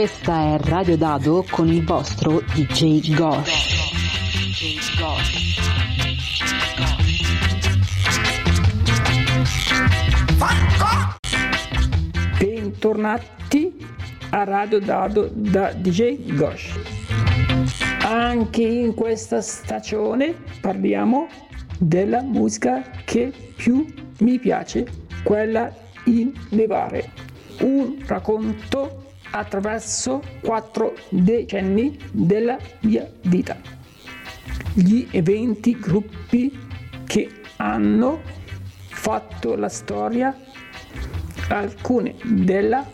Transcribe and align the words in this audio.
Questa 0.00 0.54
è 0.54 0.58
Radio 0.60 0.96
Dado 0.96 1.44
con 1.50 1.68
il 1.68 1.84
vostro 1.84 2.40
DJ 2.54 3.14
Gosh. 3.14 3.76
Bentornati 12.38 13.76
a 14.30 14.44
Radio 14.44 14.80
Dado 14.80 15.28
da 15.34 15.74
DJ 15.74 16.34
Gosh. 16.34 16.80
Anche 18.02 18.62
in 18.62 18.94
questa 18.94 19.42
stagione 19.42 20.34
parliamo 20.62 21.28
della 21.78 22.22
musica 22.22 22.90
che 23.04 23.30
più 23.54 23.84
mi 24.20 24.38
piace, 24.38 24.86
quella 25.22 25.70
in 26.04 26.32
levare. 26.48 27.12
Un 27.58 28.02
racconto 28.06 29.08
attraverso 29.30 30.22
quattro 30.40 30.94
decenni 31.08 31.98
della 32.12 32.58
mia 32.80 33.08
vita. 33.22 33.56
Gli 34.72 35.06
eventi, 35.10 35.78
gruppi 35.78 36.58
che 37.04 37.30
hanno 37.56 38.20
fatto 38.88 39.56
la 39.56 39.68
storia, 39.68 40.36
alcune 41.48 42.14
delle 42.22 42.84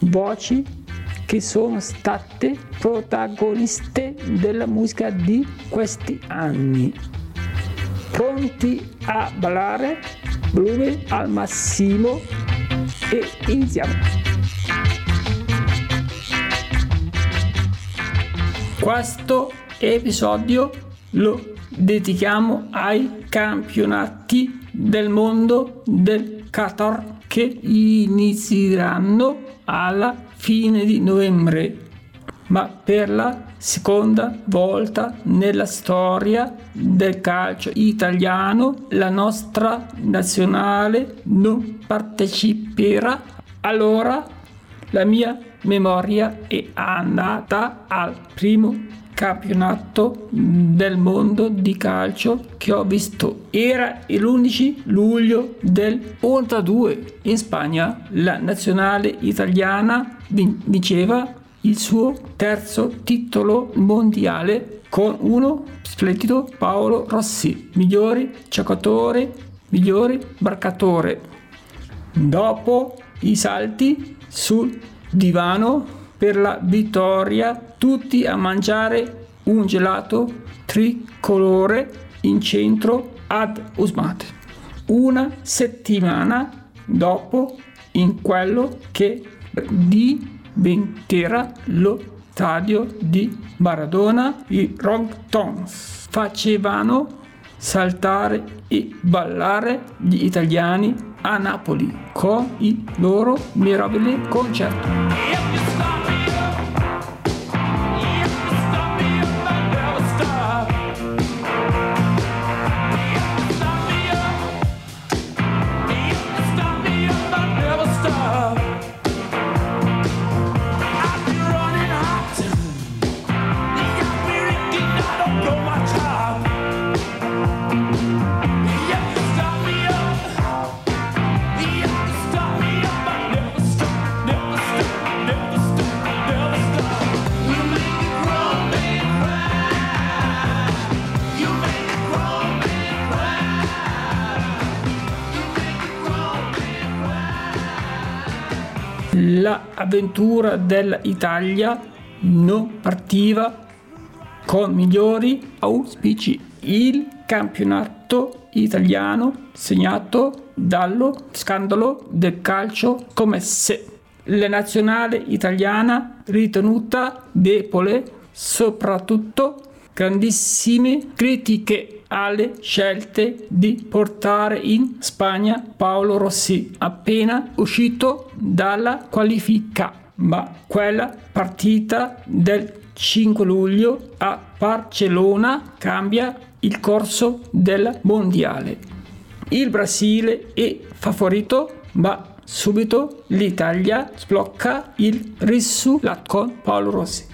voci 0.00 0.64
che 1.26 1.40
sono 1.40 1.80
state 1.80 2.56
protagoniste 2.78 4.14
della 4.38 4.66
musica 4.66 5.10
di 5.10 5.46
questi 5.68 6.20
anni. 6.28 6.92
Pronti 8.10 8.96
a 9.06 9.32
ballare? 9.36 9.98
Volume 10.52 11.02
al 11.08 11.28
massimo 11.28 12.20
e 13.10 13.28
iniziamo. 13.48 14.23
Questo 18.84 19.50
episodio 19.78 20.70
lo 21.12 21.54
dedichiamo 21.70 22.66
ai 22.68 23.24
campionati 23.30 24.60
del 24.70 25.08
mondo 25.08 25.80
del 25.86 26.48
Qatar 26.50 27.20
che 27.26 27.60
inizieranno 27.62 29.38
alla 29.64 30.14
fine 30.34 30.84
di 30.84 31.00
novembre, 31.00 31.78
ma 32.48 32.66
per 32.66 33.08
la 33.08 33.44
seconda 33.56 34.36
volta 34.44 35.16
nella 35.22 35.64
storia 35.64 36.54
del 36.70 37.22
calcio 37.22 37.70
italiano 37.72 38.84
la 38.90 39.08
nostra 39.08 39.86
nazionale 40.02 41.22
non 41.22 41.78
parteciperà. 41.86 43.18
Allora 43.62 44.42
la 44.94 45.04
mia 45.04 45.36
memoria 45.62 46.46
è 46.46 46.66
andata 46.74 47.84
al 47.88 48.16
primo 48.32 49.02
campionato 49.12 50.28
del 50.30 50.96
mondo 50.96 51.48
di 51.48 51.76
calcio 51.76 52.44
che 52.56 52.72
ho 52.72 52.84
visto. 52.84 53.46
Era 53.50 53.98
l'11 54.06 54.82
luglio 54.84 55.56
del 55.60 56.16
82 56.20 57.18
in 57.22 57.36
Spagna. 57.36 58.06
La 58.10 58.38
nazionale 58.38 59.16
italiana 59.18 60.16
vinceva 60.28 61.34
il 61.62 61.76
suo 61.76 62.14
terzo 62.36 63.00
titolo 63.02 63.72
mondiale 63.74 64.82
con 64.88 65.16
uno 65.18 65.64
splendido 65.82 66.48
Paolo 66.56 67.04
Rossi, 67.08 67.70
migliore 67.74 68.30
giocatore, 68.48 69.32
migliore 69.70 70.20
barcatore. 70.38 71.20
Dopo 72.12 72.94
i 73.20 73.34
salti 73.34 74.16
sul 74.34 74.80
divano 75.10 75.86
per 76.18 76.36
la 76.36 76.58
vittoria, 76.60 77.54
tutti 77.78 78.26
a 78.26 78.34
mangiare 78.34 79.28
un 79.44 79.64
gelato 79.66 80.28
tricolore 80.64 82.08
in 82.22 82.40
centro 82.40 83.12
ad 83.28 83.62
Usmate. 83.76 84.24
Una 84.86 85.30
settimana 85.42 86.68
dopo, 86.84 87.56
in 87.92 88.20
quello 88.20 88.80
che 88.90 89.22
diventerà 89.70 91.52
lo 91.66 92.02
stadio 92.30 92.88
di 92.98 93.38
Maradona, 93.58 94.42
i 94.48 94.74
Rongtons 94.76 96.08
facevano 96.10 97.22
saltare 97.56 98.42
e 98.66 98.90
ballare 99.00 99.84
gli 99.98 100.24
italiani 100.24 101.12
a 101.26 101.38
Napoli 101.38 101.90
con 102.12 102.56
i 102.58 102.84
loro 102.96 103.38
mirabili 103.54 104.20
concerti. 104.28 105.83
L'avventura 149.44 150.56
dell'Italia 150.56 151.78
non 152.20 152.80
partiva 152.80 153.66
con 154.46 154.72
migliori 154.72 155.56
auspici. 155.58 156.40
Il 156.60 157.08
campionato 157.26 158.48
italiano 158.52 159.48
segnato 159.52 160.50
dallo 160.54 161.26
scandalo 161.32 162.06
del 162.10 162.40
calcio 162.40 163.06
come 163.12 163.40
se 163.40 163.86
la 164.24 164.48
nazionale 164.48 165.16
italiana 165.16 166.22
ritenuta 166.24 167.24
debole, 167.30 168.04
soprattutto 168.30 169.60
grandissime 169.94 171.12
critiche 171.14 172.02
alle 172.08 172.54
scelte 172.60 173.46
di 173.48 173.86
portare 173.88 174.58
in 174.58 174.96
Spagna 174.98 175.64
Paolo 175.76 176.16
Rossi, 176.16 176.72
appena 176.78 177.52
uscito 177.54 178.30
dalla 178.34 179.06
qualifica. 179.08 179.92
Ma 180.16 180.52
quella 180.66 181.12
partita 181.32 182.20
del 182.24 182.72
5 182.92 183.44
luglio 183.44 184.10
a 184.18 184.38
Barcellona 184.58 185.74
cambia 185.78 186.36
il 186.60 186.78
corso 186.80 187.40
del 187.50 187.98
mondiale. 188.02 188.78
Il 189.48 189.70
Brasile 189.70 190.52
è 190.54 190.78
favorito, 190.92 191.80
ma 191.92 192.34
subito 192.44 193.24
l'Italia 193.28 194.10
sblocca 194.16 194.92
il 194.96 195.34
risultato 195.38 196.22
con 196.26 196.60
Paolo 196.62 196.90
Rossi. 196.90 197.33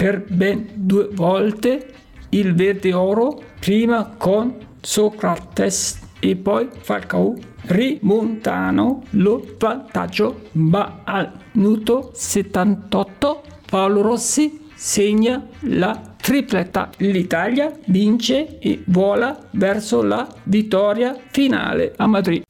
Per 0.00 0.24
ben 0.26 0.66
due 0.72 1.10
volte 1.12 1.86
il 2.30 2.54
verde 2.54 2.94
oro, 2.94 3.38
prima 3.60 4.14
con 4.16 4.56
Socrates 4.80 6.00
e 6.20 6.36
poi 6.36 6.70
Falcao 6.80 7.36
rimontano 7.64 9.02
lo 9.10 9.44
vantaggio, 9.58 10.44
ma 10.52 11.02
al 11.04 11.30
minuto 11.52 12.12
78 12.14 13.42
Paolo 13.66 14.00
Rossi 14.00 14.68
segna 14.74 15.46
la 15.64 16.14
tripletta. 16.16 16.88
L'Italia 16.96 17.70
vince 17.88 18.58
e 18.58 18.82
vola 18.86 19.38
verso 19.50 20.02
la 20.02 20.26
vittoria 20.44 21.14
finale 21.28 21.92
a 21.98 22.06
Madrid. 22.06 22.49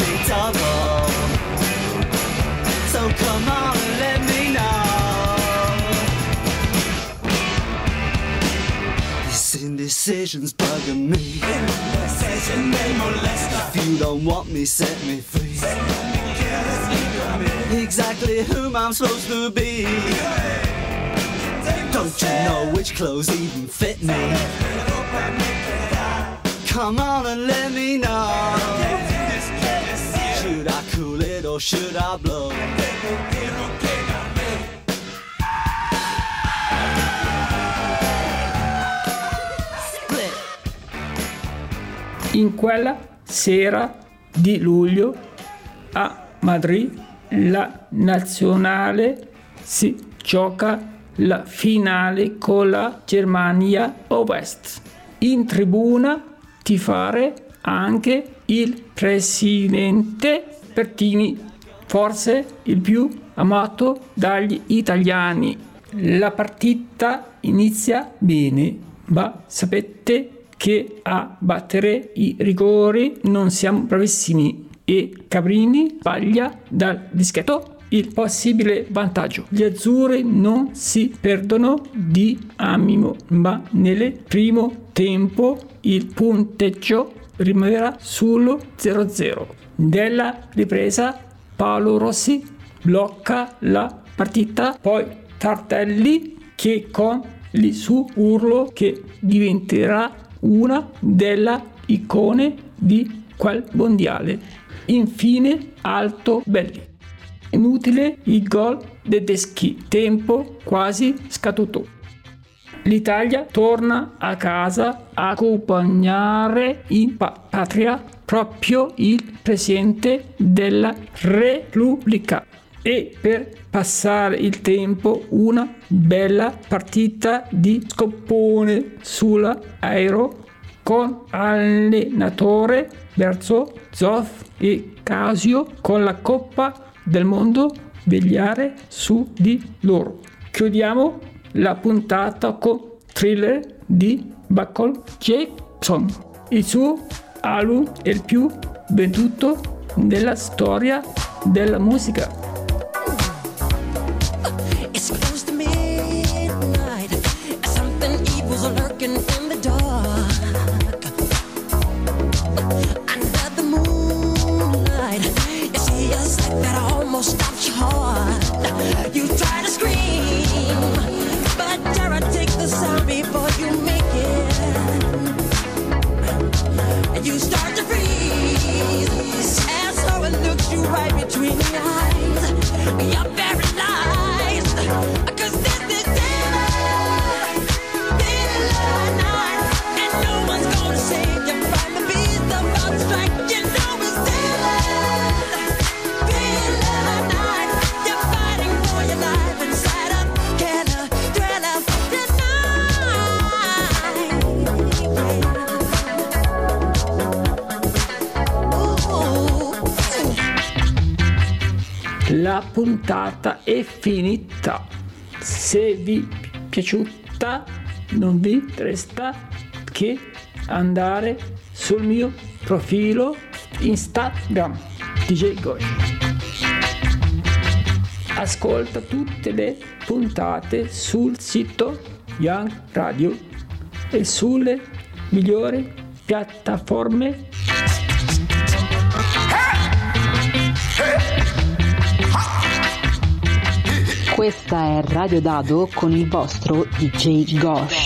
It 0.00 0.28
will. 0.56 1.08
So 2.88 3.00
come 3.24 3.48
on 3.48 3.76
and 3.76 3.98
let 4.00 4.20
me 4.30 4.52
know. 4.52 4.86
This 9.26 9.62
indecision's 9.62 10.52
bugging 10.52 11.08
me. 11.08 11.40
If 12.48 13.86
you 13.86 13.98
don't 13.98 14.24
want 14.24 14.48
me, 14.50 14.64
set 14.64 15.02
me 15.04 15.20
free. 15.20 15.58
Exactly 17.76 18.42
whom 18.44 18.76
I'm 18.76 18.92
supposed 18.92 19.26
to 19.28 19.50
be. 19.50 19.84
Don't 21.92 22.22
you 22.22 22.28
know 22.28 22.70
which 22.74 22.94
clothes 22.94 23.28
even 23.30 23.66
fit 23.66 24.02
me? 24.02 24.36
Come 26.68 26.98
on 27.00 27.26
and 27.26 27.46
let 27.46 27.72
me 27.72 27.96
know. 27.98 28.55
Or 31.56 31.60
should 31.60 31.96
I 31.96 32.18
blow? 32.20 32.52
In 42.32 42.54
quella 42.54 42.98
sera 43.22 43.98
di 44.30 44.58
luglio 44.58 45.14
a 45.92 46.26
Madrid 46.40 47.02
la 47.28 47.86
nazionale 47.90 49.30
si 49.62 49.96
gioca 50.22 50.78
la 51.14 51.44
finale 51.46 52.36
con 52.36 52.68
la 52.68 53.00
Germania 53.06 53.94
Ovest. 54.08 54.82
In 55.20 55.46
tribuna 55.46 56.22
tifare 56.62 57.46
anche 57.62 58.40
il 58.44 58.82
presidente 58.92 60.56
Pertini, 60.76 61.45
forse 61.86 62.44
il 62.64 62.80
più 62.80 63.08
amato 63.34 63.98
dagli 64.14 64.60
italiani. 64.66 65.56
La 66.00 66.30
partita 66.32 67.36
inizia 67.40 68.12
bene, 68.18 68.76
ma 69.06 69.42
sapete 69.46 70.30
che 70.56 71.00
a 71.02 71.36
battere 71.38 72.10
i 72.14 72.36
rigori 72.38 73.18
non 73.24 73.50
siamo 73.50 73.80
bravissimi 73.80 74.68
e 74.84 75.12
Cabrini 75.28 75.96
sbaglia 75.98 76.58
dal 76.68 77.08
dischetto 77.10 77.76
il 77.88 78.12
possibile 78.12 78.86
vantaggio. 78.88 79.46
Gli 79.48 79.62
azzurri 79.62 80.24
non 80.24 80.74
si 80.74 81.14
perdono 81.18 81.82
di 81.92 82.38
animo, 82.56 83.16
ma 83.28 83.62
nel 83.70 84.12
primo 84.26 84.88
tempo 84.92 85.58
il 85.82 86.06
punteggio 86.06 87.12
rimarrà 87.36 87.96
sullo 88.00 88.60
0-0. 88.78 89.46
Della 89.74 90.48
ripresa 90.54 91.25
Paolo 91.56 91.96
Rossi 91.96 92.44
blocca 92.82 93.56
la 93.60 94.02
partita, 94.14 94.76
poi 94.80 95.04
Tartelli 95.38 96.50
che 96.54 96.88
con 96.90 97.22
il 97.52 97.74
suo 97.74 98.06
urlo 98.14 98.70
che 98.72 99.02
diventerà 99.20 100.14
una 100.40 100.90
delle 101.00 101.62
icone 101.86 102.54
di 102.74 103.24
quel 103.36 103.64
mondiale. 103.72 104.38
Infine 104.86 105.72
Alto 105.80 106.42
Belli. 106.44 106.94
Inutile 107.50 108.18
il 108.24 108.42
gol 108.42 108.78
tedeschi, 109.08 109.84
tempo 109.88 110.58
quasi 110.62 111.14
scaduto. 111.28 111.94
L'Italia 112.82 113.46
torna 113.50 114.14
a 114.18 114.36
casa 114.36 115.08
a 115.14 115.30
accompagnare 115.30 116.84
in 116.88 117.16
pa- 117.16 117.46
patria 117.50 118.02
proprio 118.26 118.92
il 118.96 119.38
presidente 119.40 120.34
della 120.36 120.94
Repubblica 121.20 122.44
e 122.82 123.16
per 123.18 123.50
passare 123.70 124.36
il 124.36 124.60
tempo 124.60 125.24
una 125.30 125.74
bella 125.86 126.56
partita 126.68 127.46
di 127.50 127.82
scoppone 127.86 128.96
sull'aereo 129.00 130.44
con 130.82 131.22
allenatore 131.30 132.90
verso 133.14 133.72
Zoff 133.90 134.42
e 134.58 134.92
Casio 135.02 135.66
con 135.80 136.04
la 136.04 136.14
Coppa 136.16 136.92
del 137.02 137.24
Mondo 137.24 137.72
vegliare 138.04 138.74
su 138.88 139.32
di 139.34 139.60
loro. 139.80 140.20
Chiudiamo 140.50 141.18
la 141.52 141.74
puntata 141.74 142.52
con 142.52 142.80
thriller 143.12 143.78
di 143.84 144.32
Buckle 144.46 144.92
Jackson. 145.18 146.06
Il 146.50 146.64
suo 146.64 147.04
album 147.46 147.90
è 148.02 148.08
il 148.08 148.22
più 148.22 148.50
venduto 148.88 149.84
nella 149.96 150.34
storia 150.34 151.02
della 151.44 151.78
musica. 151.78 152.55
La 212.56 212.62
puntata 212.72 213.62
è 213.64 213.82
finita. 213.82 214.86
Se 215.40 215.92
vi 215.92 216.26
è 216.26 216.58
piaciuta 216.70 217.66
non 218.12 218.40
vi 218.40 218.64
resta 218.76 219.34
che 219.92 220.18
andare 220.68 221.36
sul 221.70 222.02
mio 222.02 222.32
profilo 222.64 223.36
Instagram 223.80 224.74
DJ 225.26 225.60
Gosh. 225.60 225.84
Ascolta 228.36 229.00
tutte 229.00 229.50
le 229.50 229.76
puntate 230.06 230.88
sul 230.88 231.38
sito 231.38 232.00
Young 232.38 232.72
Radio 232.92 233.36
e 234.08 234.24
sulle 234.24 234.80
migliori 235.28 235.92
piattaforme 236.24 237.48
Questa 244.36 244.98
è 244.98 245.00
Radio 245.02 245.40
Dado 245.40 245.88
con 245.94 246.12
il 246.12 246.28
vostro 246.28 246.84
DJ 246.98 247.58
Gosh. 247.58 248.05